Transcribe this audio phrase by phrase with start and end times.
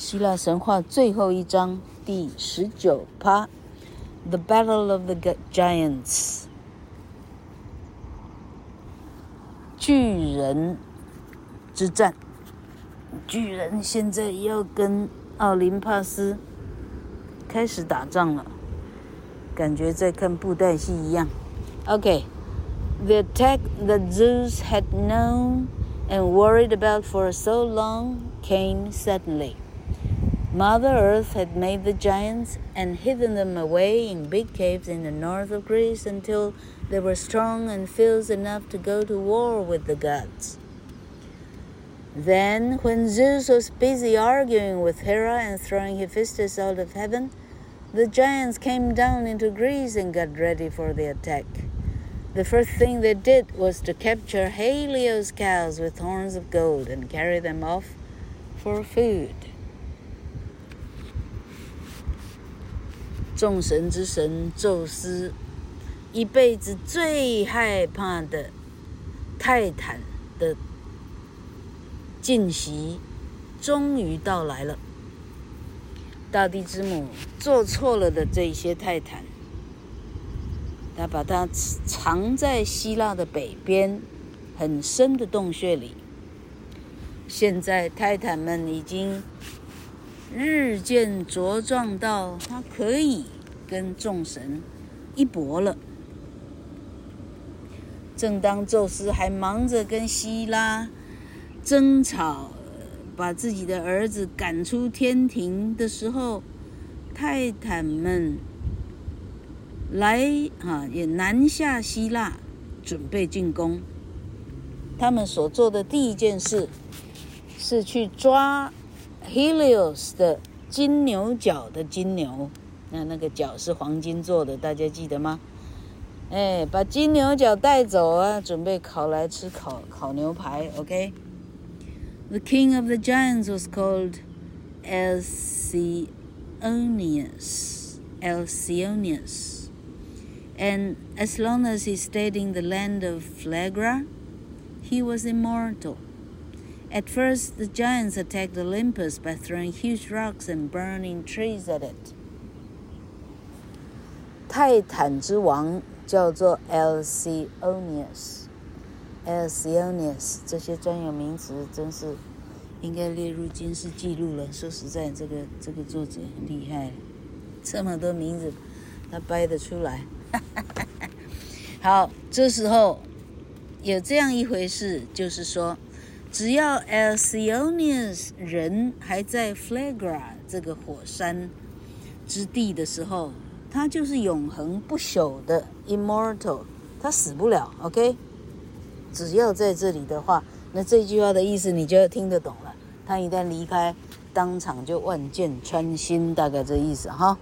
[0.00, 3.48] 希腊神话最后一章第十九趴，
[4.28, 6.44] The Battle of the Giants，
[9.78, 10.76] 巨人
[11.74, 12.14] 之战。
[13.26, 15.08] 巨人现在要跟
[15.38, 16.36] 奥林帕斯
[17.48, 18.44] 开始打仗了，
[19.54, 21.28] 感觉在看布袋戏一样。
[21.86, 25.68] OK，the attack that Zeus had known
[26.10, 29.54] and worried about for so long came suddenly.
[30.53, 35.11] Mother Earth had made the giants and hidden them away in big caves in the
[35.11, 36.53] north of Greece until
[36.89, 40.57] they were strong and fierce enough to go to war with the gods.
[42.13, 47.31] Then, when Zeus was busy arguing with Hera and throwing Hephaestus out of heaven,
[47.93, 51.45] the giants came down into Greece and got ready for the attack.
[52.33, 57.09] The first thing they did was to capture Helios cows with horns of gold and
[57.09, 57.95] carry them off
[58.57, 59.50] for food.
[63.41, 65.33] 众神之神宙斯
[66.13, 68.51] 一辈子最害怕的
[69.39, 69.99] 泰坦
[70.37, 70.55] 的
[72.21, 72.99] 进袭
[73.59, 74.77] 终于到来了。
[76.31, 77.07] 大地之母
[77.39, 79.23] 做错了的这些泰坦，
[80.95, 81.47] 他把它
[81.83, 83.99] 藏在希腊的北边
[84.55, 85.95] 很深的洞穴里。
[87.27, 89.23] 现在泰坦们已经。
[90.33, 93.25] 日渐茁壮到他可以
[93.67, 94.61] 跟众神
[95.15, 95.77] 一搏了。
[98.15, 100.87] 正当宙斯还忙着跟希拉
[101.63, 102.51] 争吵，
[103.17, 106.41] 把自己的儿子赶出天庭的时候，
[107.13, 108.37] 泰坦们
[109.91, 112.37] 来啊，也南下希腊，
[112.81, 113.81] 准备进攻。
[114.97, 116.69] 他们所做的第一件事
[117.57, 118.71] 是去抓。
[119.28, 122.50] Helios 的金牛角的金牛，
[122.90, 125.40] 那那个角是黄金做的，大家记得吗？
[126.30, 130.70] 哎，把金牛角带走啊，准备烤来吃烤烤牛排。
[130.76, 134.18] OK。The king of the giants was called
[134.82, 136.08] Alcyoneus.
[138.20, 139.68] Alcyoneus.
[140.58, 144.04] And as long as he stayed in the land of Phlegra,
[144.82, 145.98] he was immortal.
[146.93, 152.13] At first, the giants attacked Olympus by throwing huge rocks and burning trees at it.
[154.49, 158.47] 泰坦之王叫做 Alcyoneus。
[159.25, 162.17] Alcyoneus 这些专有名词真是
[162.81, 164.51] 应该列入军事记录了。
[164.51, 166.91] 说实在，这个这个作者很厉害，
[167.63, 168.51] 这么多名字
[169.09, 170.03] 他掰得出来。
[171.81, 172.99] 好，这时候
[173.81, 175.77] 有这样一回事，就是说。
[176.31, 181.49] 只要 Alcyoneus 人还在 Phlegra 这个火山
[182.25, 183.33] 之地的时候，
[183.69, 186.61] 他就是永恒不朽的 Immortal，
[187.01, 187.73] 他死不了。
[187.81, 188.15] OK，
[189.11, 192.73] 只要在这里的话，那这句话的意思你就要听得懂了。
[193.05, 193.93] 他一旦离开，
[194.33, 197.37] 当场就万箭穿心，大概这意思哈。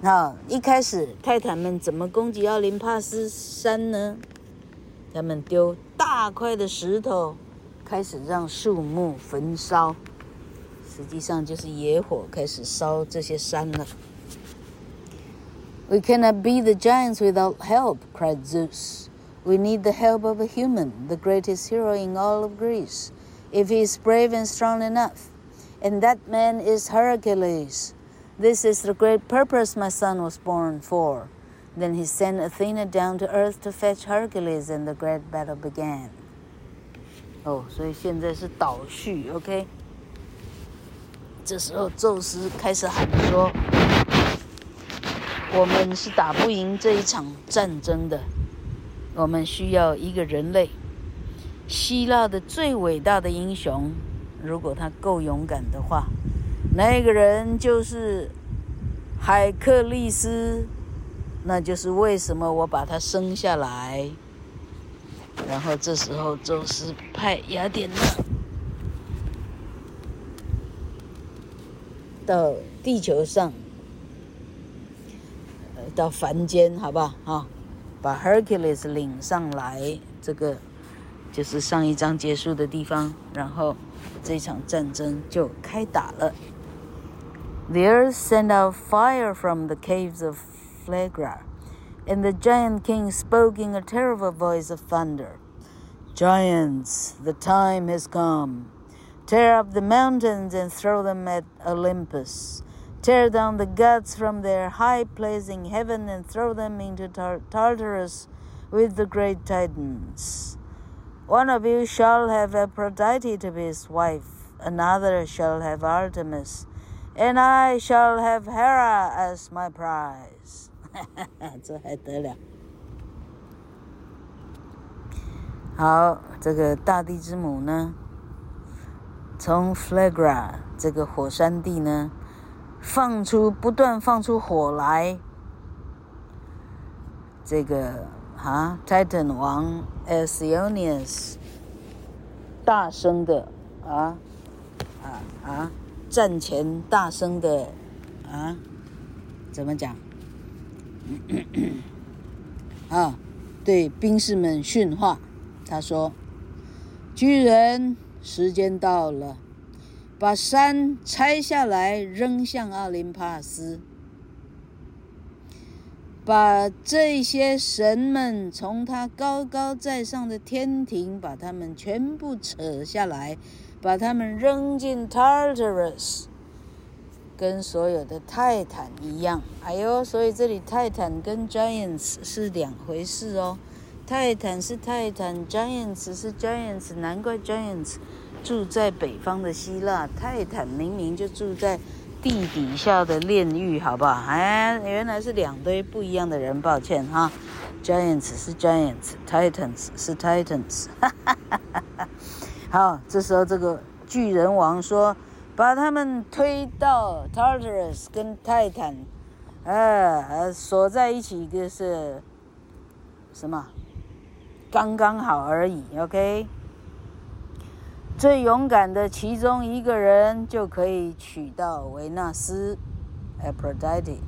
[0.00, 4.16] 那一开始泰坦们怎么攻击奥林帕斯山呢？
[5.14, 7.36] 他们丢大块的石头。
[7.89, 9.95] 开始让树木焚烧，
[10.95, 13.85] 实际上就是野火开始烧这些山了。
[15.87, 19.09] We cannot beat the giants without help, cried Zeus.
[19.43, 23.11] We need the help of a human, the greatest hero in all of Greece,
[23.51, 25.29] if he is brave and strong enough.
[25.79, 27.93] And that man is Hercules.
[28.39, 31.29] This is the great purpose my son was born for.
[31.77, 36.09] Then he sent Athena down to earth to fetch Hercules, and the great battle began.
[37.44, 39.66] 哦，所以现在是倒叙，OK。
[41.42, 43.50] 这时候宙斯开始喊说
[45.56, 48.20] ：“我们是打不赢这一场战争的，
[49.14, 50.68] 我们需要一个人类，
[51.66, 53.90] 希腊的最伟大的英雄，
[54.44, 56.04] 如果他够勇敢的话，
[56.76, 58.30] 那个人就是
[59.18, 60.66] 海克力斯，
[61.44, 64.10] 那就是为什么我把他生下来。”
[65.48, 67.96] 然后这时候，宙斯派雅典娜
[72.24, 73.52] 到地球上，
[75.76, 77.14] 呃，到凡间，好不好？
[77.24, 77.46] 啊，
[78.00, 80.56] 把 Hercules 领上来，这个
[81.32, 83.12] 就是上一章结束的地方。
[83.34, 83.76] 然后
[84.22, 86.32] 这场战争就开打了。
[87.68, 90.38] The earth sent out fire from the caves of
[90.86, 91.38] Phlegra.
[92.06, 95.38] And the giant king spoke in a terrible voice of thunder.
[96.14, 98.72] Giants, the time has come.
[99.26, 102.62] Tear up the mountains and throw them at Olympus.
[103.00, 107.40] Tear down the gods from their high place in heaven and throw them into Tar-
[107.48, 108.28] Tartarus
[108.70, 110.58] with the great Titans.
[111.26, 116.66] One of you shall have Aphrodite to be his wife, another shall have Artemis,
[117.14, 120.39] and I shall have Hera as my prize.
[120.92, 122.36] 哈哈哈这还得了？
[125.76, 127.94] 好，这个大地之母呢，
[129.38, 132.10] 从 Phlegra 这个火山地呢，
[132.80, 135.18] 放出不断放出火来。
[137.44, 138.06] 这个
[138.36, 141.36] 啊，Titan 王 Alcyoneus
[142.64, 143.48] 大声的
[143.86, 144.18] 啊
[145.02, 145.08] 啊
[145.44, 145.70] 啊，
[146.08, 147.68] 战前大声的
[148.30, 148.54] 啊，
[149.50, 149.96] 怎么讲？
[152.88, 153.18] 啊，
[153.64, 155.20] 对兵士们训话。
[155.66, 156.12] 他说
[157.14, 159.36] ：“巨人，时间到了，
[160.18, 163.78] 把山拆下来扔向奥林帕斯，
[166.24, 173.38] 把这些神们从他高高在上的天庭，把他们全部扯下来，
[173.80, 176.26] 把他们扔进 Tartarus，
[177.40, 179.40] 跟所有的泰坦一样。
[179.64, 183.56] 哎呦，所以这里泰坦跟 Giants 是两回事哦。”
[184.06, 187.94] 泰坦是泰坦，Giants 是 Giants，难怪 Giants
[188.44, 191.78] 住在北方的希腊，泰坦明明就住在
[192.20, 194.12] 地底下的炼狱，好不好？
[194.26, 197.30] 哎，原来是两堆不一样的人，抱歉哈。
[197.82, 202.08] Giants 是 Giants，Titans 是 Titans，哈哈哈哈哈。
[202.70, 205.16] 好，这时候这个巨人王说，
[205.60, 208.96] 把他们推到 Tartarus 跟泰坦，
[209.64, 212.22] 呃，锁在一起，就是
[213.34, 213.66] 什么？
[214.70, 216.46] 刚刚好而已，OK。
[218.16, 222.78] 最勇敢的其中一个人就可以娶到维纳斯
[223.44, 224.20] ，Aphrodite。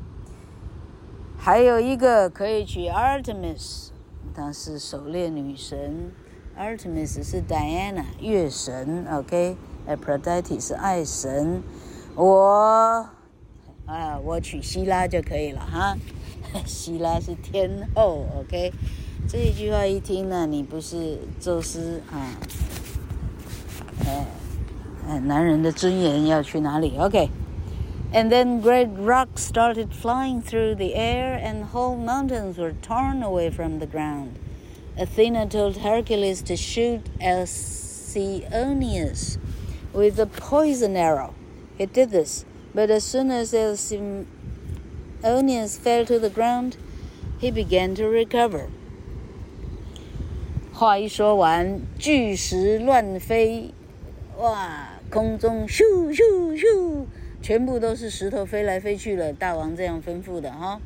[1.38, 3.88] 还有一个可以娶 Artemis，
[4.35, 6.12] 她是狩猎女神。
[6.58, 9.56] Artemis 是 Diana 月神 OK
[9.88, 11.62] ，OK，Aphrodite 是爱神。
[12.16, 13.07] 我
[13.86, 15.98] 啊，我娶希拉就可以了哈，
[16.66, 18.72] 希拉是天后，OK。
[19.28, 22.38] 这一句话一听呢，你不是宙斯啊？
[24.06, 24.25] 哎，
[25.07, 26.98] 哎，男人的尊严要去哪里？
[26.98, 33.80] OK。And then great rocks started flying through the air, and whole mountains were torn away from
[33.80, 34.38] the ground.
[34.98, 39.38] Athena told Hercules to shoot Alcyoneus
[39.93, 41.35] with a poison arrow.
[41.79, 42.44] He did this,
[42.75, 43.53] but as soon as
[45.23, 46.77] Alcyoneus fell to the ground,
[47.39, 48.69] he began to recover.
[50.73, 53.73] 话一说完，巨石乱飞，
[54.39, 54.89] 哇！
[55.11, 57.05] 空中咻咻咻，
[57.43, 59.33] 全部都是石头飞来飞去了。
[59.33, 60.81] 大王这样吩咐的哈。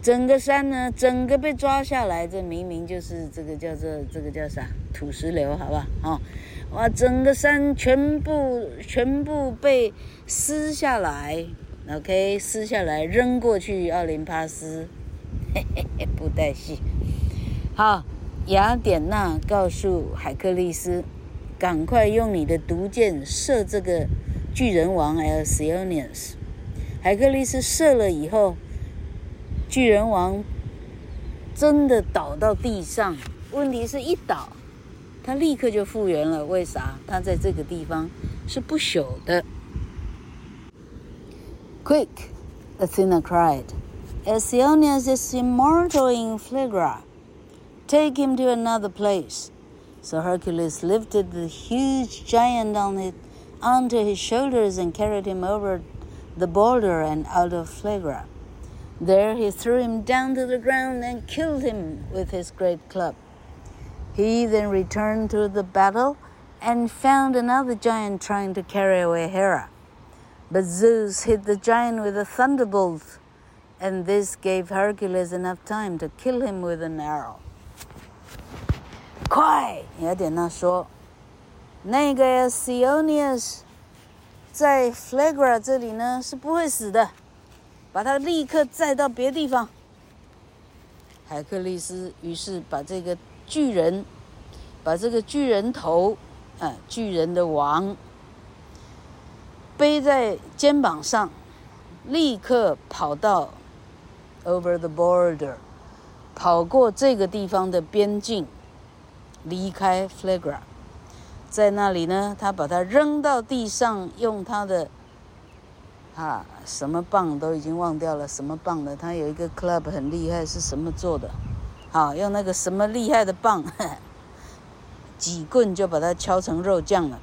[0.00, 5.86] 整个山呢，整个被抓下来，这明明就是这个叫做这个叫啥土石流，好吧？
[6.02, 6.20] 啊，
[6.72, 6.88] 哇！
[6.88, 9.92] 整个山全部全部被
[10.26, 11.44] 撕下来
[11.90, 14.88] ，OK，撕下来扔过去奥林帕斯，
[15.54, 16.78] 嘿嘿嘿，不带戏，
[17.74, 18.04] 好。
[18.48, 21.02] 雅典娜告诉海克力斯
[21.58, 24.06] ：“赶快用你的毒箭射这个
[24.54, 26.36] 巨人王 a l c y o n i u s。”
[27.00, 28.54] 海克力斯射了以后，
[29.66, 30.44] 巨人王
[31.54, 33.16] 真的倒到地上。
[33.50, 34.53] 问题是一倒，
[35.23, 36.45] 他立刻就复原了。
[36.45, 36.95] 为啥？
[37.05, 38.09] 他在这个地方
[38.47, 39.43] 是不朽的。
[41.83, 42.31] Quick,
[42.79, 43.65] Athena cried,
[44.25, 46.99] Alcyoneus is immortal in Phlegra.
[47.87, 49.49] Take him to another place.
[50.01, 53.15] So Hercules lifted the huge giant on it,
[53.61, 55.81] onto his shoulders and carried him over
[56.37, 58.25] the boulder and out of Phlegra.
[59.01, 63.15] There he threw him down to the ground and killed him with his great club.
[64.15, 66.17] He then returned to the battle
[66.61, 69.69] and found another giant trying to carry away Hera.
[70.51, 73.19] But Zeus hit the giant with a thunderbolt,
[73.79, 77.37] and this gave Hercules enough time to kill him with an arrow.
[79.29, 79.83] 快！
[79.99, 80.87] 雅典娜说：“
[81.83, 83.59] 那个 Alcyoneus
[84.51, 87.11] 在 Phlegra 这里呢，是不会死的，
[87.93, 89.69] 把他立刻载到别地方。”
[91.29, 93.15] 海克力斯于是把这个
[93.46, 94.04] 巨人，
[94.82, 96.16] 把这个巨人头，
[96.58, 97.96] 啊，巨人的王，
[99.76, 101.30] 背在肩膀上，
[102.06, 103.50] 立刻跑到
[104.44, 105.54] over the border，
[106.34, 108.46] 跑过这个地方的边境。
[109.46, 110.56] 离开 Flagra，
[111.50, 114.88] 在那里呢，他把它扔到地上，用他的
[116.16, 118.96] 啊什么棒都已经忘掉了，什么棒的？
[118.96, 121.28] 他有一个 club 很厉害，是什么做的？
[121.94, 123.62] 好，用那个什么厉害的棒，
[125.16, 127.20] 几棍就把它敲成肉酱了。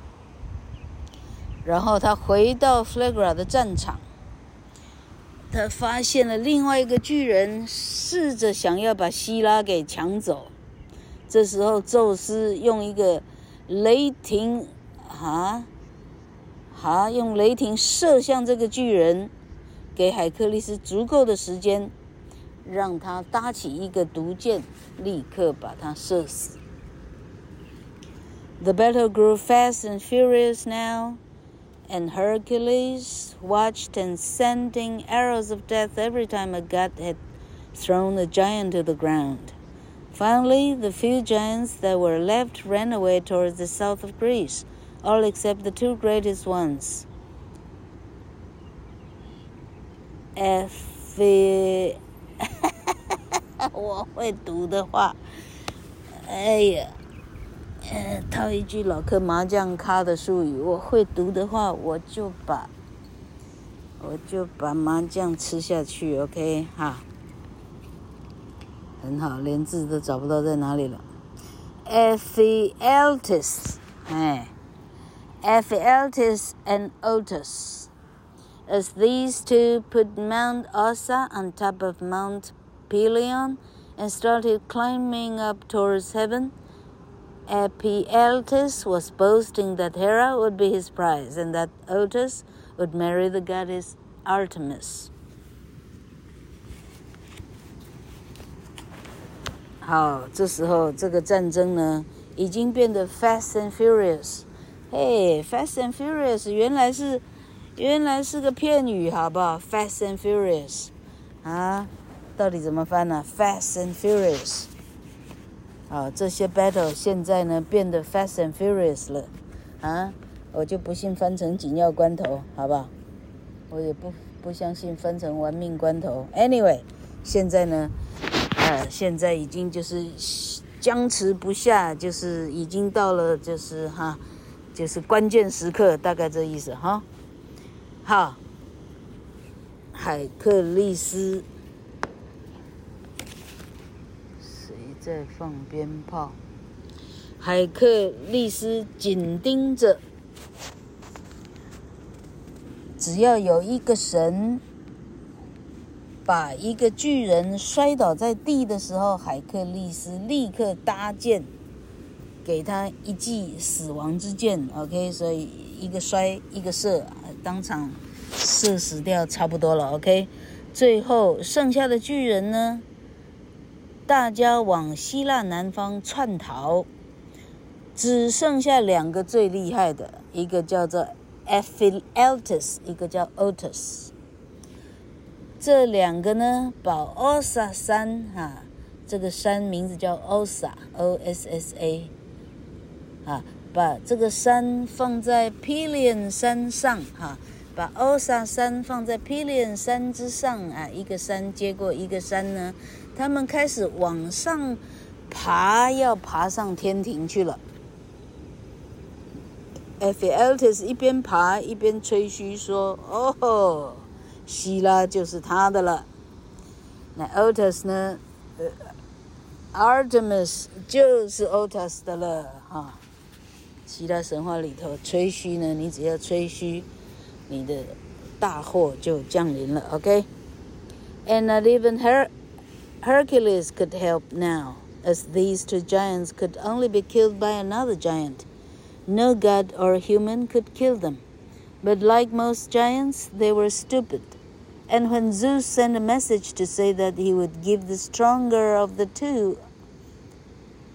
[1.65, 3.99] 然后他回到 Phlegra 的战场，
[5.51, 10.47] 他发现了另外一个巨人，试着想要把希拉给抢走。
[11.27, 13.21] 这时候，宙斯用一个
[13.67, 14.69] 雷霆，
[15.09, 15.65] 啊，
[16.81, 19.29] 啊，用雷霆射向这个巨人，
[19.93, 21.91] 给海克力斯足够的时间，
[22.68, 24.62] 让他搭起一个毒箭，
[24.98, 26.58] 立刻把他射死。
[28.62, 31.16] The battle grew fast and furious now,
[31.88, 37.16] and Hercules watched and sending arrows of death every time a god had
[37.74, 39.52] thrown a giant to the ground.
[40.10, 44.64] Finally, the few giants that were left ran away towards the south of Greece,
[45.04, 47.06] all except the two greatest ones.
[50.34, 50.72] F，
[53.73, 55.15] 我会读的话，
[56.27, 56.87] 哎呀，
[57.91, 62.69] 呃，套一句老客麻将咖的术语，我会读的话，我就把，
[64.01, 66.97] 我就把麻将吃下去，OK 哈。
[69.03, 71.01] 很好，连字都找不到在哪里了。
[71.85, 72.39] ，F
[72.79, 74.47] L T S，哎
[75.41, 77.80] ，F L T S and Otus,
[78.70, 82.52] as these two put Mount Ossa on top of Mount
[82.88, 83.58] Pelion
[83.96, 86.52] and started climbing up towards heaven.
[87.48, 92.42] Ephialtes was boasting that Hera would be his prize and that Otus
[92.76, 95.10] would marry the goddess Artemis.
[99.80, 104.42] 好，这时候这个战争呢，已经变得 fast and furious。
[104.90, 107.22] 嘿，fast and furious 原来是
[107.77, 110.87] 原来是个片语，好不好？fast and furious
[111.43, 111.87] 啊，
[112.35, 114.65] 到底怎么翻呢？fast and furious。
[115.89, 119.25] 好，这些 battle 现在呢变得 fast and furious 了
[119.81, 120.13] 啊，
[120.51, 122.87] 我就不信翻成紧要关头，好不好？
[123.69, 126.27] 我也不不相信翻成玩命关头。
[126.35, 126.79] Anyway，
[127.23, 127.89] 现在呢。
[128.57, 130.05] 呃，现在已经就是
[130.79, 134.17] 僵持不下，就是已经到了，就是哈，
[134.73, 137.01] 就是关键时刻，大概这意思哈。
[138.03, 138.35] 好，
[139.93, 141.43] 海克力斯，
[144.39, 146.31] 谁在放鞭炮？
[147.39, 149.99] 海克力斯紧盯着，
[152.97, 154.59] 只要有一个神。
[156.23, 161.43] 把一个巨人摔倒在地的时候，海克力斯立刻搭箭，
[162.45, 164.69] 给他一记死亡之箭。
[164.73, 167.05] OK，所以一个摔一个射，
[167.43, 167.91] 当场
[168.33, 169.91] 射死掉差不多了。
[169.91, 170.27] OK，
[170.73, 172.81] 最后剩下的巨人呢，
[174.05, 176.85] 大家往希腊南方窜逃，
[177.95, 181.07] 只剩下两个最厉害的，一个叫做
[181.47, 184.09] Ephialtes，一个叫 Otus。
[185.59, 188.63] 这两个呢，把 Osa 山哈、
[189.05, 192.09] 这个山名字叫 Ossa，O S S A，
[193.25, 197.37] 啊，把这个山放在 Pelion 山上哈、
[197.75, 202.73] 把 Osa 山放在 Pelion 山之上啊，一个山接过一个山呢，
[203.15, 204.77] 他们开始往上
[205.29, 207.57] 爬，要爬上天庭去了。
[209.99, 213.93] Ephialtes 一边爬一边吹嘘说：“哦吼。”
[214.47, 216.03] 希拉就是他的了，
[217.15, 218.19] 那 Otus 呢？
[218.57, 218.65] 呃
[219.71, 222.60] ，Artemis 就是 Otus 的了。
[223.90, 226.82] 希腊神话里头吹嘘呢，你只要吹嘘，
[227.48, 227.84] 你的
[228.40, 229.82] 大祸就降临了。
[229.92, 231.46] OK，and、okay?
[231.46, 232.28] not even Her
[233.02, 234.74] Hercules could help now,
[235.04, 238.44] as these two giants could only be killed by another giant.
[239.06, 241.18] No god or human could kill them,
[241.84, 244.22] but like most giants, they were stupid.
[244.88, 248.96] And when Zeus sent a message to say that he would give the stronger of
[248.96, 249.58] the two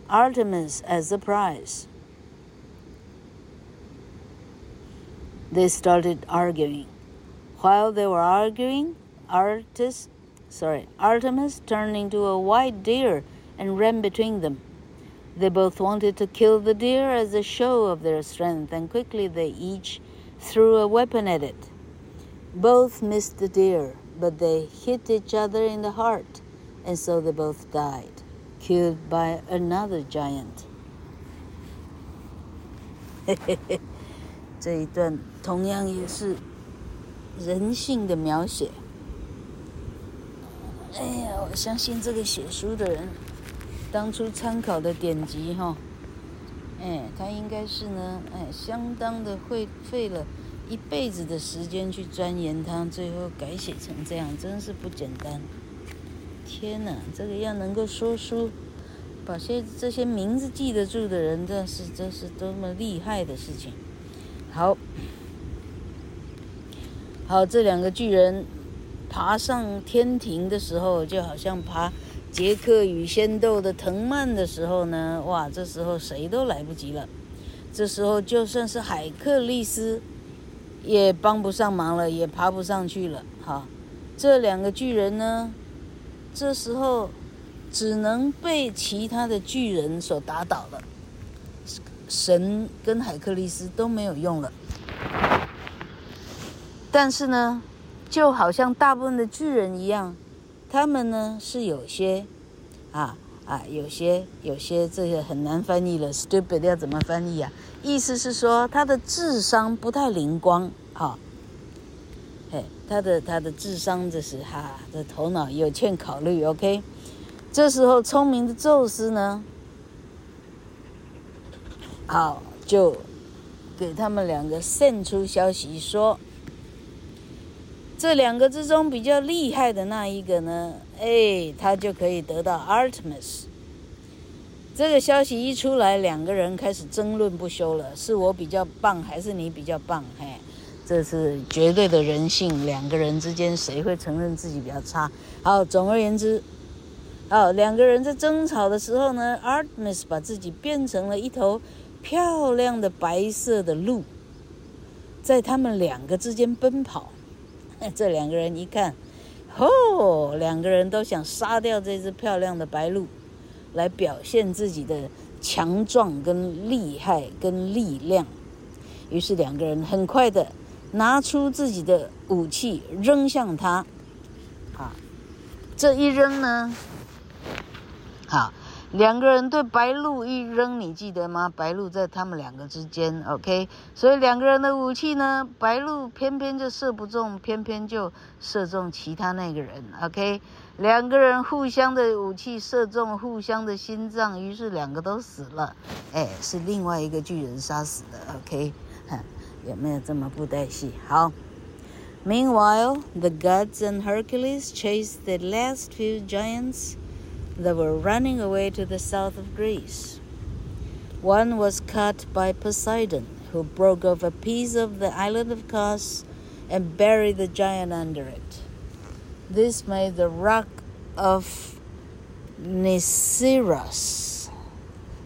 [0.10, 1.88] Artemis as a prize,
[5.57, 6.87] they started arguing.
[7.61, 8.95] While they were arguing,
[9.31, 10.11] Artis,
[10.51, 13.25] sorry, Artemis turned into a white deer
[13.59, 14.61] and ran between them.
[15.35, 19.29] They both wanted to kill the deer as a show of their strength, and quickly
[19.29, 19.99] they each
[20.39, 21.71] threw a weapon at it.
[22.55, 26.43] Both missed the deer, but they hit each other in the heart,
[26.85, 28.23] and so they both died,
[28.61, 30.67] killed by another giant.
[34.67, 36.35] 这一段同样也是
[37.39, 38.73] 人性的描写。
[40.93, 43.07] 哎呀，我相信这个写书的人
[43.93, 45.77] 当初参考的典籍哈，
[46.83, 50.27] 哎，他应该是呢，哎，相当的会费了
[50.69, 55.41] 一辈子的时间去钻研它，最后改写成这样，真是不简单。
[56.45, 58.51] 天哪，这个要能够说书。
[59.25, 63.73] 把些这些名字记得住的人，这是这是多么厉害的事情。
[64.57, 64.75] 好，
[67.29, 68.47] 好，这两个巨人
[69.11, 71.93] 爬上天庭的时候，就好像爬
[72.33, 77.07] 杰克与仙豆的藤蔓的时候呢，哇，这时候谁都来不及了。
[77.71, 80.01] 这时候就算是海克利斯
[80.83, 83.23] 也帮不上忙了，也爬不上去了。
[83.43, 83.67] 好，
[84.17, 85.53] 这两个巨人呢，
[86.33, 87.11] 这时候。
[87.73, 90.81] 只能被其他的巨人所打倒了，
[92.09, 94.53] 神跟海克力斯都没有用了。
[96.91, 97.61] 但是呢，
[98.09, 100.15] 就好像大部分的巨人一样，
[100.71, 102.25] 他们呢是有些，
[102.93, 107.53] 啊啊，有些有些这个很难翻译了，stupid 要怎么翻译啊？
[107.83, 111.19] 意思是说他的智商不太灵光，啊，
[112.51, 116.83] 嘿，他的他的智商就是哈，这头脑有欠考虑，OK。
[117.53, 119.43] 这时候，聪明的宙斯呢，
[122.07, 122.97] 好，就
[123.77, 126.19] 给他们两个送出消息说，
[127.99, 133.47] 这两个之中比较厉害的那一个呢，哎，他就可以得到 Artemis。
[134.77, 140.05] 这个消息一出来，两个人开始争论不休了，是我比较棒，还是你比较棒？
[140.19, 140.27] 嘿，
[140.87, 145.11] 这是绝对的人性，两个人之间谁会承认自己比较差？
[145.43, 146.41] 好，总而言之。
[147.29, 151.61] 哦，两个人在争吵的时候呢，Artemis 把自己变成了一头
[152.07, 154.05] 漂亮的白色的鹿，
[155.25, 157.11] 在他们两个之间奔跑。
[157.97, 158.95] 这两个人一看，
[159.59, 163.09] 哦，两个人都想杀掉这只漂亮的白鹿，
[163.75, 168.25] 来表现自己的强壮跟厉害跟力量。
[169.11, 170.47] 于是两个人很快的
[170.93, 173.85] 拿出自己的武器扔向他。
[174.79, 174.95] 啊，
[175.77, 176.73] 这一扔呢？
[178.29, 178.53] 好，
[178.93, 181.53] 两个人对白鹿一扔，你记得吗？
[181.55, 183.69] 白鹿在他们两个之间，OK。
[183.95, 190.41] 所以两个人的武器呢，白鹿偏偏就射不中，偏偏就射中其他那个人，OK。
[190.79, 195.75] 两个人互相的武器射中互相的心脏，于是两个都死了。
[196.13, 198.73] 哎，是另外一个巨人杀死的，OK。
[199.67, 200.93] 有没有这么不带戏？
[201.09, 201.33] 好。
[202.25, 206.97] Meanwhile, the gods and Hercules chased the last few giants.
[207.58, 210.20] They were running away to the south of Greece.
[211.22, 216.26] One was caught by Poseidon, who broke off a piece of the island of Kos
[216.70, 218.62] and buried the giant under it.
[219.50, 220.68] This made the rock
[221.16, 221.80] of
[222.60, 224.50] Nisiros.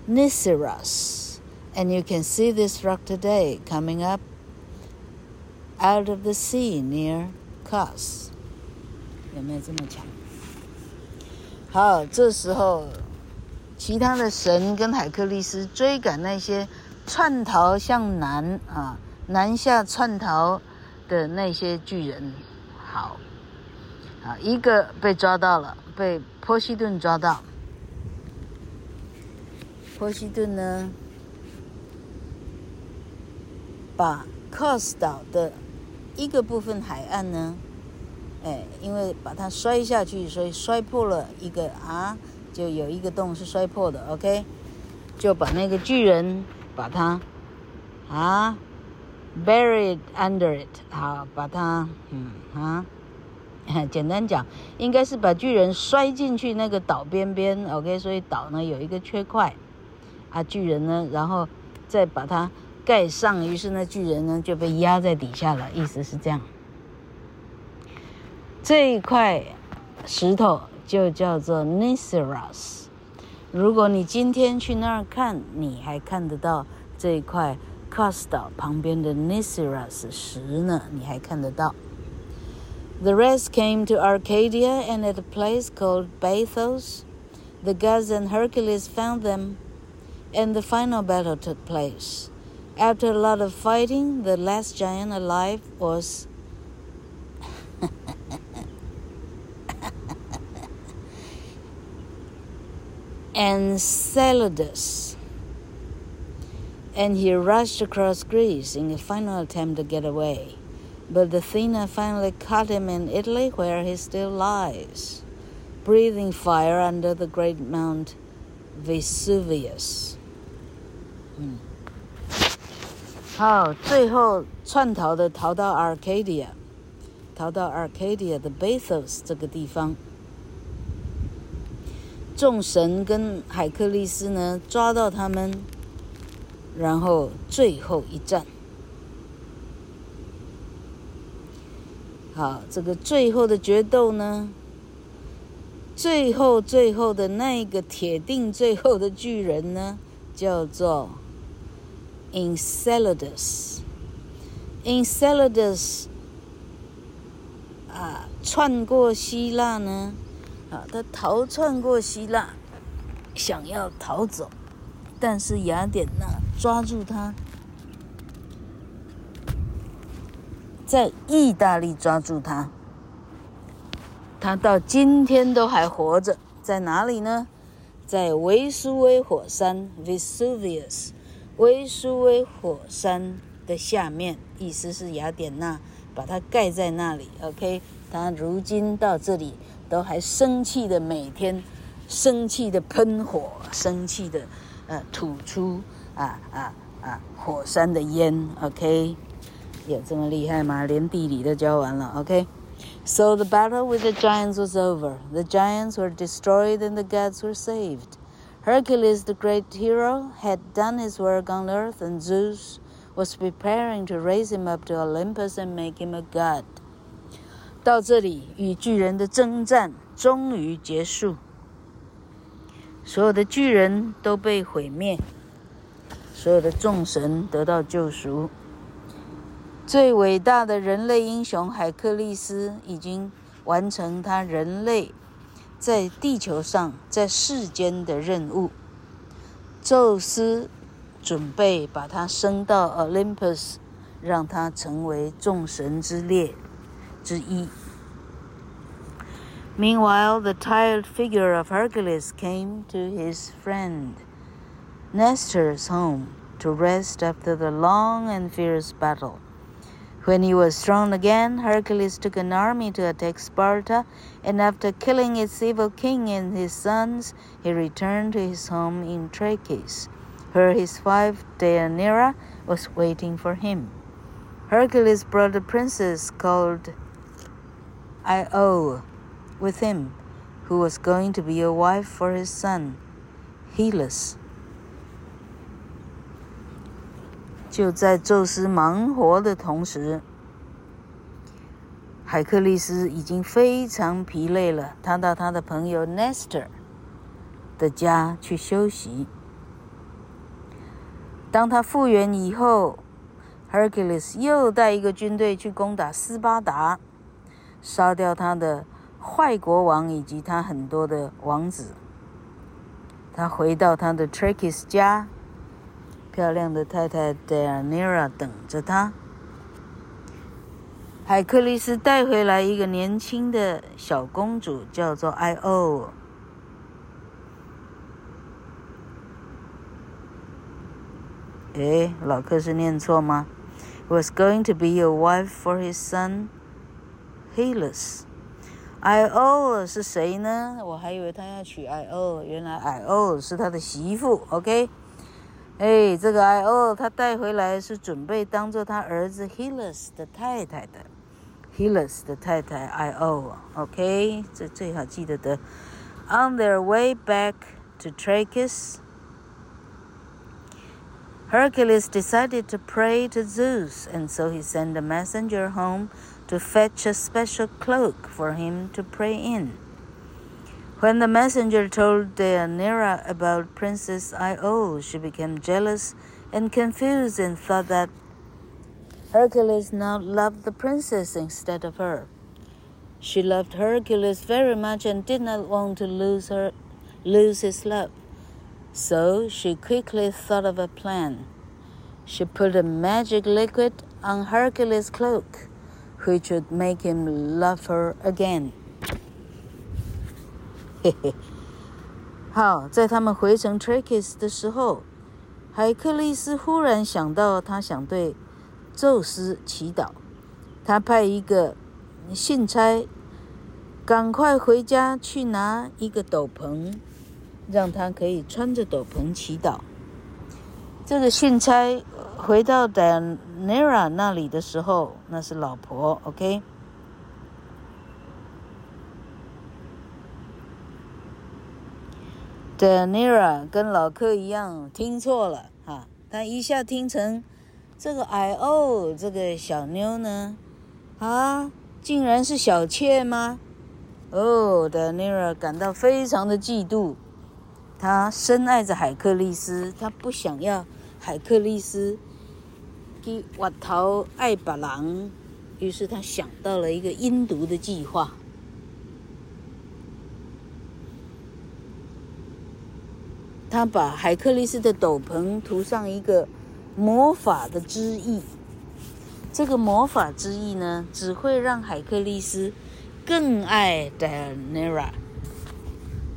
[0.09, 1.39] Nisiros.
[1.75, 4.21] And you can see this rock today coming up
[5.79, 7.29] out of the sea near
[7.63, 8.31] Kos.
[9.35, 10.05] 有没有这么强？
[11.72, 12.88] 好，这时候，
[13.78, 16.66] 其他的神跟海克力斯追赶那些
[17.06, 20.60] 窜逃向南啊，南下窜逃
[21.08, 22.32] 的那些巨人。
[22.76, 23.16] 好，
[24.24, 27.40] 啊，一个被抓到了，被波西顿抓到。
[29.96, 30.90] 波西顿呢，
[33.96, 35.52] 把 cos 岛的
[36.16, 37.54] 一个部分海岸呢。
[38.42, 42.16] 哎，因为把它摔下去，所以摔破了一个啊，
[42.52, 44.06] 就有一个洞是摔破的。
[44.08, 44.44] OK，
[45.18, 47.20] 就把那个巨人把它
[48.10, 48.56] 啊
[49.44, 52.84] buried under it，好，把它嗯啊，
[53.92, 54.46] 简单讲，
[54.78, 57.66] 应该是把巨人摔进去那个岛边边。
[57.66, 59.54] OK，所以岛呢有一个缺块
[60.30, 61.46] 啊，巨人呢，然后
[61.88, 62.50] 再把它
[62.86, 66.40] 盖上，于是那巨人呢就被压在底下了，意思是这样。
[68.63, 69.43] 这一块
[70.05, 72.85] 石头就叫做 Nisyros。
[73.51, 76.65] 如果你今天去那儿看，你还看得到
[76.97, 77.57] 这一块
[77.89, 81.73] Kos 岛旁边的 Nisyros 石呢，你还看得到。
[83.01, 87.03] The rest came to Arcadia and at a place called Bathos.
[87.63, 89.57] The gods and Hercules found them,
[90.33, 92.29] and the final battle took place.
[92.77, 96.27] After a lot of fighting, the last giant alive was
[103.33, 105.17] Enceladus,
[106.95, 110.55] and he rushed across Greece in a final attempt to get away.
[111.09, 115.21] But Athena finally caught him in Italy, where he still lies,
[115.83, 118.15] breathing fire under the great Mount
[118.81, 120.17] Vesuvius.
[121.37, 121.59] 嗯，
[123.37, 126.47] 好，最后窜逃的逃到 Arcadia，
[127.35, 129.95] 逃到 Arcadia 的 Bathos 这个地方。
[132.40, 135.52] 众神跟海克力斯呢抓到他们，
[136.74, 138.46] 然后最后一战。
[142.34, 144.48] 好，这个最后的决斗呢，
[145.94, 149.98] 最后最后的那个铁定最后的巨人呢，
[150.34, 151.10] 叫做
[152.32, 153.80] Enceladus。
[154.86, 156.06] Enceladus
[157.92, 160.14] 啊，窜过希腊呢，
[160.70, 162.50] 啊，他逃窜过希腊，
[163.34, 164.48] 想要逃走，
[165.18, 166.26] 但是雅典娜
[166.58, 167.34] 抓住他。
[170.86, 172.68] 在意大利抓住他，
[174.40, 177.46] 他到今天都还活着，在哪里呢？
[178.06, 181.10] 在维苏威火山 （Vesuvius），
[181.58, 185.78] 维苏威火山的下面，意思是雅典娜
[186.12, 187.28] 把它盖在那里。
[187.40, 187.80] OK，
[188.10, 189.54] 他如今到这里
[189.89, 191.63] 都还生气的，每天
[192.07, 194.41] 生气的喷火，生气的
[194.87, 195.81] 呃吐出
[196.15, 198.49] 啊啊啊火山的烟。
[198.61, 199.15] OK。
[199.87, 200.83] 有这么厉害吗？
[200.85, 205.17] 连地理都教完了，OK。So the battle with the giants was over.
[205.31, 208.17] The giants were destroyed and the gods were saved.
[208.63, 212.79] Hercules, the great hero, had done his work on earth, and Zeus
[213.15, 216.65] was preparing to raise him up to Olympus and make him a god.
[217.82, 221.36] 到这里，与巨人的征战终于结束，
[223.04, 225.18] 所有的巨人都被毁灭，
[226.34, 228.50] 所有的众神得到救赎。
[229.86, 233.32] 最伟大的人类英雄海克力斯已经
[233.64, 235.12] 完成他人类
[235.78, 238.70] 在地球上、在世间的任务。
[239.82, 240.68] 宙斯
[241.22, 243.76] 准备把他升到 Olympus，
[244.20, 246.54] 让他成为众神之列
[247.24, 247.68] 之一。
[249.76, 254.16] Meanwhile, the tired figure of Hercules came to his friend
[255.12, 259.38] Nestor's home to rest after the long and fierce battle.
[260.24, 264.04] When he was strong again, Hercules took an army to attack Sparta,
[264.44, 269.30] and after killing its evil king and his sons, he returned to his home in
[269.30, 270.08] Trachis,
[270.52, 272.34] where his wife Deianira
[272.66, 273.90] was waiting for him.
[274.68, 276.92] Hercules brought a princess called
[278.30, 279.02] Io
[279.58, 280.12] with him,
[280.68, 282.92] who was going to be a wife for his son,
[283.76, 284.36] Hellas.
[287.68, 290.20] 就在宙斯忙活的同时，
[292.24, 294.94] 海克力斯已经非常疲累了。
[295.02, 296.66] 他到他的朋友 Nestor
[297.76, 299.26] 的家去休息。
[301.50, 303.00] 当他复原以后
[303.72, 307.00] ，Hercules 又带一个军队去攻打斯巴达，
[307.82, 308.84] 杀掉他的
[309.20, 311.94] 坏国王以及他很多的王子。
[313.32, 315.26] 他回到他的 Trachis 家。
[316.32, 319.12] 漂亮的太太 Deianira 等着他。
[321.26, 326.06] 海克力斯带回来一个年轻的小公主，叫做 Io。
[331.74, 333.46] 诶，老克是念错吗
[334.08, 336.46] ？Was going to be a wife for his son
[337.55, 340.77] Hylas。Io 是谁呢？
[340.83, 344.41] 我还以为他要娶 Io，原来 Io 是他的媳妇。
[344.49, 344.89] OK。
[345.77, 351.05] 哎，这个 Io 他带回来是准备当做他儿子 Hylas 的太太的，
[351.77, 355.59] Hylas 的太太 Io，OK，这最好记得的。
[356.29, 357.55] On their way back
[357.99, 358.99] to Trachis,
[361.51, 366.07] Hercules decided to pray to Zeus, and so he sent a messenger home
[366.50, 369.78] to fetch a special cloak for him to pray in.
[370.98, 376.16] When the messenger told Deianira about Princess Io, she became jealous
[376.52, 378.10] and confused and thought that
[379.32, 382.26] Hercules now loved the princess instead of her.
[383.20, 386.72] She loved Hercules very much and did not want to lose her
[387.24, 388.10] lose his love.
[388.92, 391.46] So she quickly thought of a plan.
[392.24, 395.69] She put a magic liquid on Hercules' cloak,
[396.24, 398.70] which would make him love her again.
[401.02, 401.34] 嘿嘿，
[402.52, 405.02] 好，在他们回程 Trachis 的时候，
[405.72, 408.34] 海克力斯忽然想到，他想对
[408.94, 410.08] 宙斯祈祷。
[410.84, 411.76] 他派一个
[412.34, 413.06] 信差，
[414.04, 416.92] 赶快回家去拿一个斗篷，
[417.70, 419.78] 让他可以穿着斗篷祈祷。
[421.10, 422.04] 这个信差
[422.36, 426.62] 回到 Deianira 那里的时候，那是老婆，OK。
[432.78, 437.42] Deianira 跟老柯一样听错了哈，他一下听成
[437.98, 440.56] 这个 Io 这个小妞呢。
[441.18, 443.58] 啊，竟然是小妾吗？
[444.30, 447.16] 哦，德尼尔感到非常的嫉妒。
[447.98, 450.86] 他深爱着海克利斯，他不想要
[451.20, 452.18] 海克利斯
[453.22, 455.30] 给挖头爱把郎，
[455.78, 458.32] 于是他想到了一个阴毒的计划。
[463.68, 466.48] 他把海克利斯的斗篷涂上一个
[466.96, 468.40] 魔法的汁液。
[469.52, 472.72] 这个魔法之意呢，只会让海克利斯
[473.26, 475.10] 更爱 Diana，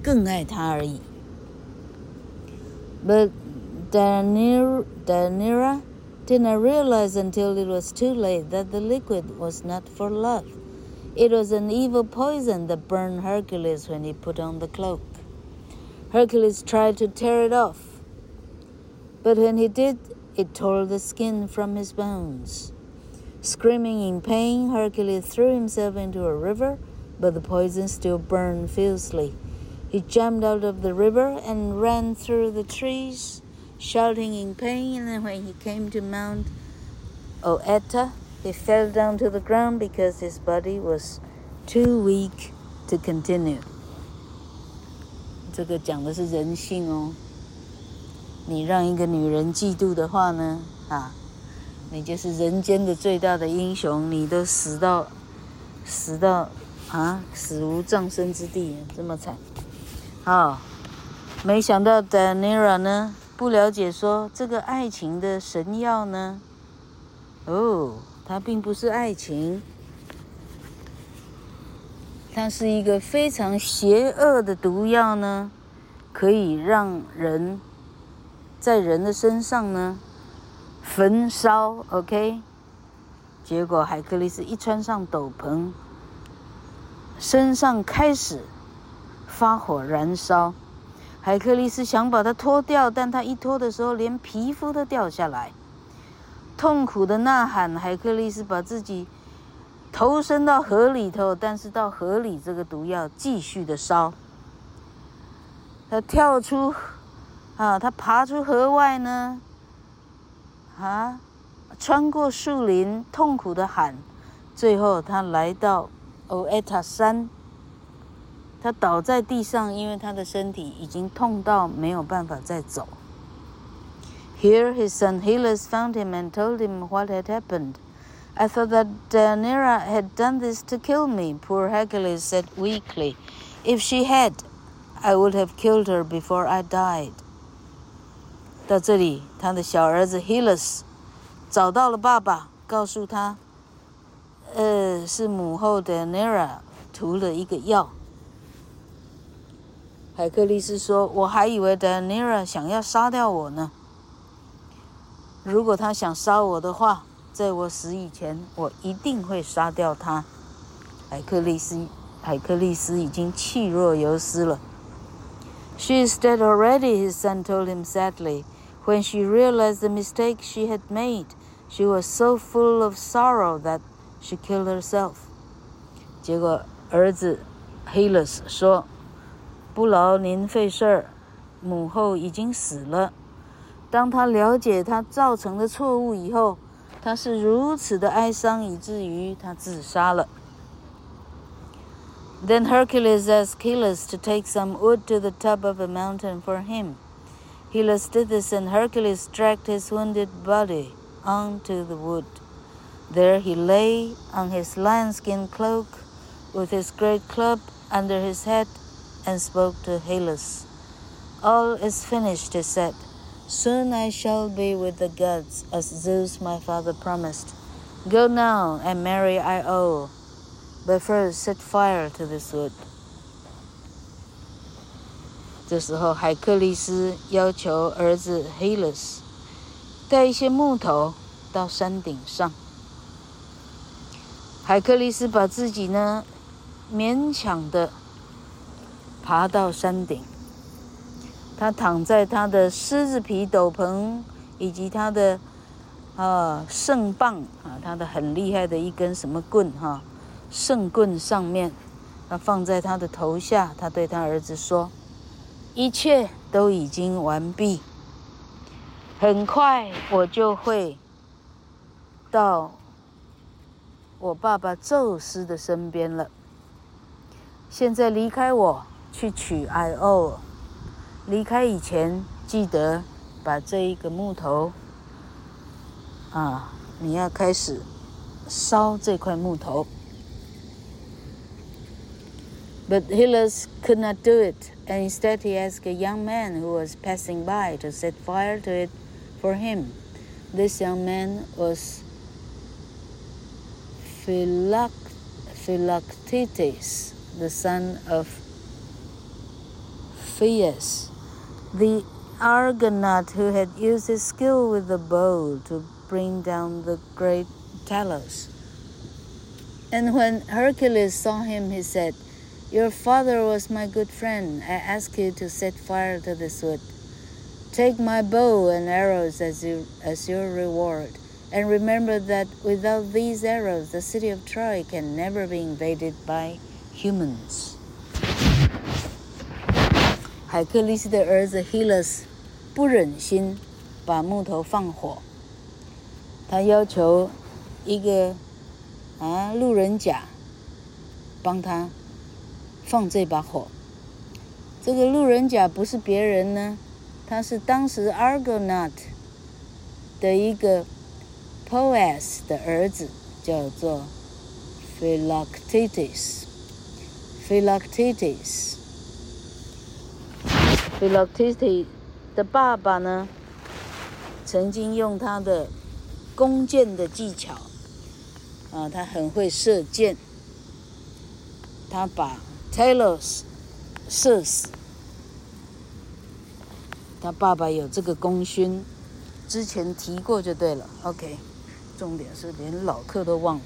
[0.03, 0.99] 更爱他而已。
[3.05, 3.29] 不
[3.93, 5.83] Deianira
[6.25, 10.51] didn't realize until it was too late that the liquid was not for love.
[11.15, 15.03] It was an evil poison that burned Hercules when he put on the cloak.
[16.11, 18.01] Hercules tried to tear it off,
[19.21, 19.99] but when he did,
[20.35, 22.73] it tore the skin from his bones.
[23.41, 26.79] Screaming in pain, Hercules threw himself into a river,
[27.19, 29.35] but the poison still burned fiercely.
[29.87, 33.42] He jumped out of the river and ran through the trees,
[33.83, 35.07] shouting in pain.
[35.07, 36.47] And when he came to Mount
[37.43, 41.19] Oeta, he fell down to the ground because his body was
[41.67, 42.53] too weak
[42.87, 43.59] to continue.
[45.51, 47.11] 这个讲的是人性哦。
[48.47, 51.11] 你让一个女人嫉妒的话呢，啊。
[51.91, 55.05] 你就是人间的最大的英雄，你都死到，
[55.85, 56.49] 死到，
[56.89, 59.37] 啊，死无葬身之地，这么惨，
[60.23, 60.59] 好，
[61.43, 66.39] 没想到 Dinara 呢，不了解说这个爱情的神药呢，
[67.43, 69.61] 哦，它并不是爱情，
[72.33, 75.51] 它是一个非常邪恶的毒药呢，
[76.13, 77.59] 可以让人
[78.61, 79.99] 在人的身上呢。
[80.81, 82.39] 焚烧，OK。
[83.43, 85.73] 结果海克力斯一穿上斗篷，
[87.19, 88.39] 身上开始
[89.27, 90.53] 发火燃烧。
[91.25, 95.53] 海克力斯想把它脱掉，但他一脱的时候，连皮肤都掉下来。
[96.57, 99.07] 痛苦的呐喊，海克力斯把自己
[99.93, 104.11] 投身到河里头，但是到河里，这个毒药继续的烧。
[105.89, 106.75] 他跳出，
[107.55, 109.39] 啊，他爬出河外呢。
[110.77, 111.19] 啊！
[111.79, 113.95] 穿过树林，痛苦的喊。
[114.55, 115.87] 最后，他来到
[116.27, 117.29] 欧埃塔山。
[118.62, 122.88] 他倒在地上，因为他的身体已经痛到没有办法再走。
[124.40, 127.74] Here, his son Hylas found him and told him what had happened.
[128.34, 133.16] I thought that Deianira had done this to kill me, poor Hercules said weakly.
[133.64, 134.34] If she had,
[135.02, 137.12] I would have killed her before I died.
[138.68, 140.82] 到这里，他的小儿子 Hylas
[141.50, 143.36] 找到了爸爸，告诉他，
[144.54, 146.58] 呃，是母后 Deianira
[146.92, 147.90] 涂了一个药。
[150.15, 153.71] 海克力斯说：“我还以为 Deianira 想要杀掉我呢。
[155.43, 160.23] 如果他想杀我的话，在我死以前，我一定会杀掉他。”
[161.09, 161.87] 海克力斯，
[162.21, 164.59] 海克力斯已经气若游丝了。
[165.79, 168.43] She is dead already, his son told him sadly.
[168.85, 171.25] When she realized the mistake she had made,
[171.67, 173.79] she was so full of sorrow that
[174.21, 175.13] she killed herself.
[176.21, 177.39] 结果儿子
[177.91, 178.85] Hylas 说
[179.74, 181.10] ：“不劳您费事儿，
[181.60, 183.12] 母后已经死了。”
[183.90, 186.58] 当他了解他造成的错误以后，
[187.00, 190.28] 他是如此的哀伤，以至于他自杀了。
[192.46, 196.96] Then Hercules asked Hylas to take some wood to the top of a mountain for him.
[197.72, 200.90] Hylas did this, and Hercules dragged his wounded body
[201.24, 202.26] onto the wood.
[203.12, 205.86] There he lay on his lionskin cloak
[206.52, 207.58] with his great club
[207.90, 208.68] under his head
[209.26, 210.64] and spoke to Hylas.
[211.42, 212.94] All is finished, he said.
[213.46, 217.54] Soon I shall be with the gods, as Zeus my father promised.
[218.08, 220.10] Go now and marry Io,
[220.86, 222.72] but first set fire to this wood.
[225.68, 229.18] 这时候，海克力斯要求儿子 Hylas
[230.08, 231.12] 带一些木头
[231.52, 232.50] 到山顶上。
[234.64, 236.24] 海克力斯把自己呢
[236.92, 237.90] 勉强的
[239.23, 240.21] 爬到山顶，
[241.57, 244.19] 他躺在他的狮子皮斗篷
[244.57, 245.39] 以及他的
[246.17, 250.01] 啊圣棒啊，他的很厉害的一根什么棍哈，
[250.51, 251.71] 圣棍上面，
[252.29, 254.91] 他放在他的头下，他对他儿子说
[255.73, 257.79] ：“一切都已经完毕，
[259.19, 260.97] 很快我就会
[262.29, 262.71] 到。”
[264.19, 266.29] 我爸爸宙斯的身边了。
[267.69, 270.38] 现在离开我，去取艾欧。
[271.26, 273.02] 离开以前，记得
[273.44, 274.72] 把这一个木头，
[276.32, 277.82] 啊，你要开始
[278.48, 279.86] 烧这块木头。
[282.88, 287.44] But Hylas could not do it, and instead he asked a young man who was passing
[287.44, 288.88] by to set fire to it
[289.42, 289.92] for him.
[290.54, 292.02] This young man was
[295.66, 298.26] Philoctetes, the son of
[300.37, 301.11] Phaeus,
[301.73, 302.03] the
[302.41, 307.45] Argonaut who had used his skill with the bow to bring down the great
[307.85, 308.49] Talos.
[309.91, 312.15] And when Hercules saw him, he said,
[312.71, 314.63] Your father was my good friend.
[314.63, 316.81] I ask you to set fire to this wood.
[317.71, 321.11] Take my bow and arrows as, you, as your reward.
[321.51, 326.57] And remember that without these arrows, the city of Troy can never be invaded by
[326.91, 327.72] humans.
[330.53, 332.19] 海克力斯的儿子 Hylas
[332.75, 333.57] 不忍心
[334.05, 335.17] 把木头放火，
[336.47, 337.31] 他要求
[337.85, 338.35] 一个
[339.17, 340.25] 啊路人甲
[341.41, 341.89] 帮他
[342.85, 343.65] 放这把火。
[344.85, 346.77] 这个路人甲不是别人呢，
[347.25, 348.91] 他是当时 Argonaut
[350.21, 350.85] 的一个。
[351.67, 353.09] poet's 的儿子
[353.41, 354.03] 叫做
[355.01, 356.43] Philoctetes。
[357.49, 358.82] Philoctetes。
[361.03, 361.85] Philoctetes
[362.33, 363.27] 的爸爸呢，
[364.45, 365.67] 曾经用他的
[366.33, 367.55] 弓箭的技巧，
[368.71, 370.15] 啊，他很会射箭，
[371.89, 372.37] 他把
[372.71, 373.41] Talos
[374.07, 374.69] 射死。
[377.21, 378.85] 他爸爸有这个功勋，
[379.49, 380.89] 之前提过就对了。
[381.03, 381.37] OK。
[381.99, 383.61] 重点是连老客都忘了。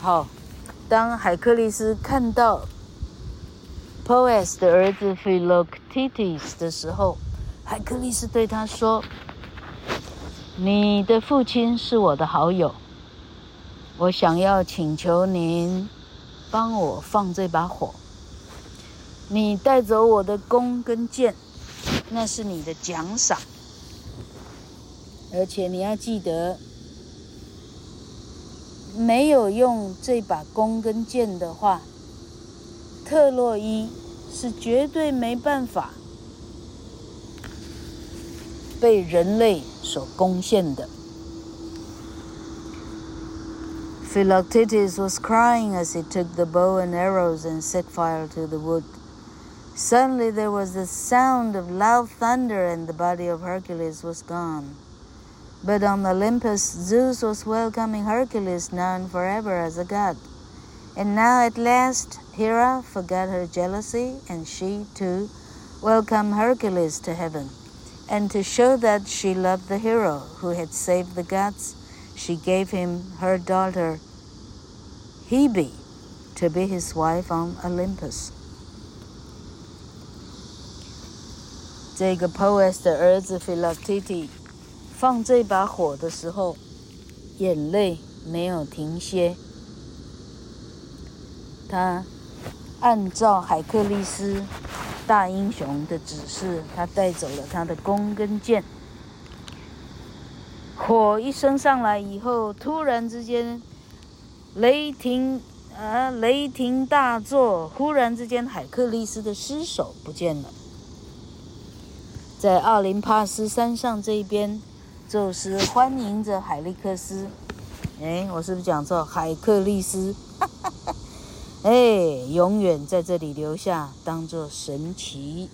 [0.00, 0.28] 好，
[0.88, 2.66] 当海克力斯看到
[4.04, 7.16] Poes 的儿子 Philoctetes 的时候，
[7.64, 9.02] 海克力斯对他说
[10.60, 12.74] ：“你的父亲是我的好友，
[13.96, 15.88] 我想要请求您
[16.50, 17.94] 帮我放这把火。
[19.30, 21.34] 你带走我的弓跟箭，
[22.10, 23.38] 那是你的奖赏，
[25.32, 26.58] 而且你要记得。”
[28.96, 31.80] 没有用这把弓跟箭的话，
[33.05, 33.89] 特洛伊
[34.31, 35.91] 是绝对没办法
[38.79, 40.87] 被人类所攻陷的。
[44.11, 48.83] Philoctetes was crying as he took the bow and arrows and set fire to the wood.
[49.75, 54.75] Suddenly there was the sound of loud thunder, and the body of Hercules was gone.
[55.63, 60.17] But on Olympus, Zeus was welcoming Hercules, known forever as a god.
[60.95, 65.29] And now at last, Hera forgot her jealousy, and she, too,
[65.81, 67.49] welcomed Hercules to heaven.
[68.09, 71.75] And to show that she loved the hero who had saved the gods,
[72.15, 73.99] she gave him her daughter
[75.29, 75.71] Hebe
[76.35, 78.31] to be his wife on Olympus.
[81.95, 84.29] 这个 Poes 的儿子 Philoctetes
[84.97, 86.57] 放这把火的时候，
[87.37, 89.35] 眼泪没有停歇。
[91.74, 92.04] 他
[92.78, 94.44] 按照海克力斯
[95.08, 98.62] 大英雄的指示，他带走了他的弓跟箭。
[100.76, 103.60] 火一升上来以后，突然之间
[104.54, 105.42] 雷霆
[105.76, 107.68] 啊，雷霆大作！
[107.68, 110.50] 忽然之间，海克力斯的尸首不见了，
[112.38, 114.62] 在奥林帕斯山上这一边。
[115.08, 117.26] 宙斯欢迎着海利克斯，
[118.00, 119.04] 哎，我是不是讲错？
[119.04, 120.14] 海克力斯，
[121.64, 121.72] 哎，
[122.30, 125.48] 永远在这里留下，当做神奇。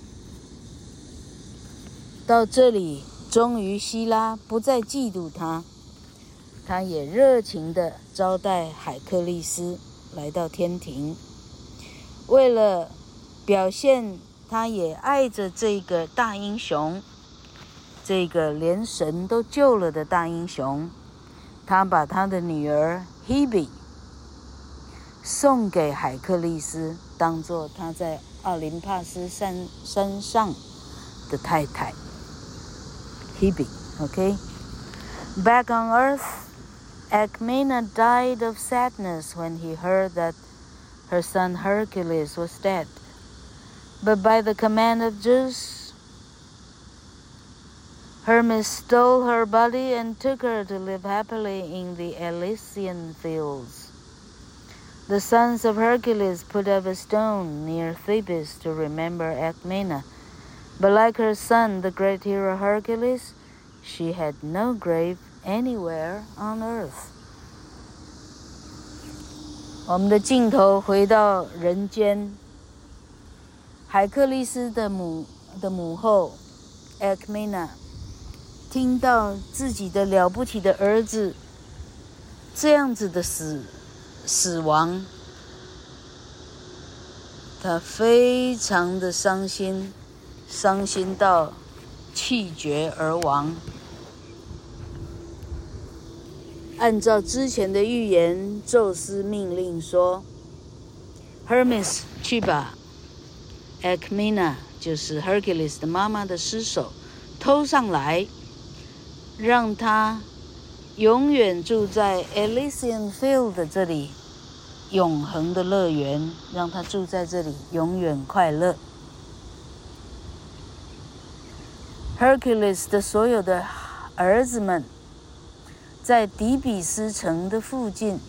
[2.27, 5.63] 到这里，终于希拉不再嫉妒他，
[6.67, 9.79] 他也热情地招待海克力斯
[10.17, 11.15] 来到天庭。
[12.27, 12.91] 为了
[13.47, 17.01] 表现他也爱着这个大英雄。
[18.05, 20.91] 这个连神都救了的大英雄，
[21.65, 23.69] 他把他的女儿 Hebe
[25.24, 30.54] 送给海克力斯，当做他在奥林帕斯山山上
[31.30, 31.94] 的太太。
[33.40, 36.46] Hebe，OK。Back on Earth,
[37.12, 40.34] Alcmena died of sadness when he heard that
[41.10, 42.88] her son Hercules was dead.
[44.04, 45.94] But by the command of Zeus,
[48.26, 53.79] Hermes stole her body and took her to live happily in the Elysian fields.
[55.10, 60.04] The sons of Hercules put up a stone near Thebes to remember Alcmena.
[60.80, 63.34] But like her son, the great hero Hercules,
[63.84, 67.12] she had no grave anywhere on earth.
[69.88, 72.34] 我们的镜头回到人间。
[73.88, 75.26] 海克力斯的母
[75.62, 76.34] 的母后，
[77.00, 77.70] Alcmena，
[78.72, 81.36] 听到自己的了不起的儿子
[82.56, 83.64] 这样子的死
[84.27, 85.05] 死亡，
[87.63, 89.93] 他非常的伤心，
[90.49, 91.53] 伤心到
[92.15, 93.55] 气绝而亡。
[96.79, 100.23] 按照之前的预言，宙斯命令说
[101.49, 102.75] ：“Hermes，去吧。”
[103.83, 106.93] Alcmena 就是 Hercules 的妈妈的尸首，
[107.39, 108.27] 偷上来，
[109.37, 110.23] 让他
[111.01, 114.11] 永远住在 Elysian Field 这里，
[114.91, 118.77] 永恒的乐园，让他住在这里，永远快乐。
[122.21, 123.65] Hercules 的所有的
[124.15, 124.85] 儿子们，
[126.03, 128.21] 在底比斯城的附近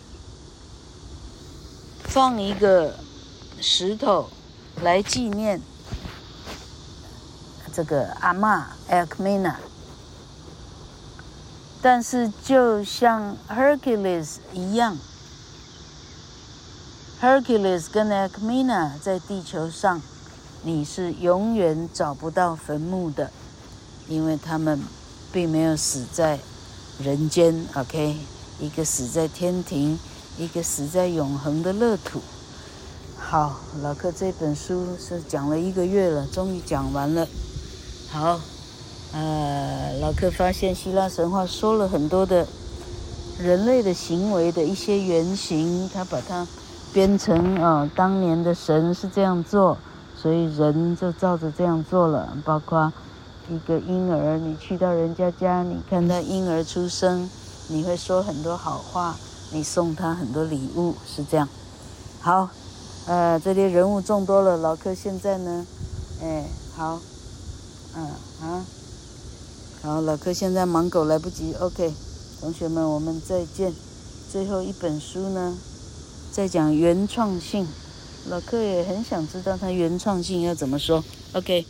[2.02, 2.94] 放一个
[3.60, 4.30] 石头。
[4.80, 5.60] 来纪念
[7.70, 9.56] 这个阿嬷 Alcmena，
[11.82, 14.96] 但是就像 Hercules 一样
[17.20, 20.00] ，Hercules 跟 a c m i n a 在地球上，
[20.62, 23.32] 你是永远找不到坟墓的，
[24.08, 24.80] 因为他们
[25.32, 26.38] 并没有死在
[27.00, 27.66] 人间。
[27.74, 28.16] OK，
[28.60, 29.98] 一个死在天庭，
[30.38, 32.20] 一个死在永恒的乐土。
[33.18, 37.26] 好，老克这本书是讲了一个月了，终于讲完了。
[38.10, 38.40] 好，
[39.12, 42.46] 呃，老克发现希腊神话说了很多的
[43.38, 46.46] 人类的行为的一些原型，他把它
[46.92, 49.76] 编成啊、当年的神是这样做，
[50.16, 52.36] 所以人就照着这样做了。
[52.44, 52.92] 包括
[53.48, 57.28] 一个婴儿，你去到人家家，你看他婴儿出生，
[57.68, 59.16] 你会说很多好话，
[59.52, 61.48] 你送他很多礼物，是这样。
[62.20, 62.48] 好。
[63.04, 65.66] 呃，这里人物众多了，老克现在呢，
[66.22, 66.44] 哎，
[66.76, 67.00] 好，
[67.96, 68.04] 嗯
[68.40, 68.64] 啊，
[69.82, 71.92] 好，老柯现在忙狗来不及，OK，
[72.40, 73.72] 同学们，我们再见。
[74.30, 75.58] 最后一本书呢，
[76.30, 77.66] 在讲原创性，
[78.28, 81.02] 老柯也很想知道它原创性要怎么说
[81.32, 81.66] ，OK。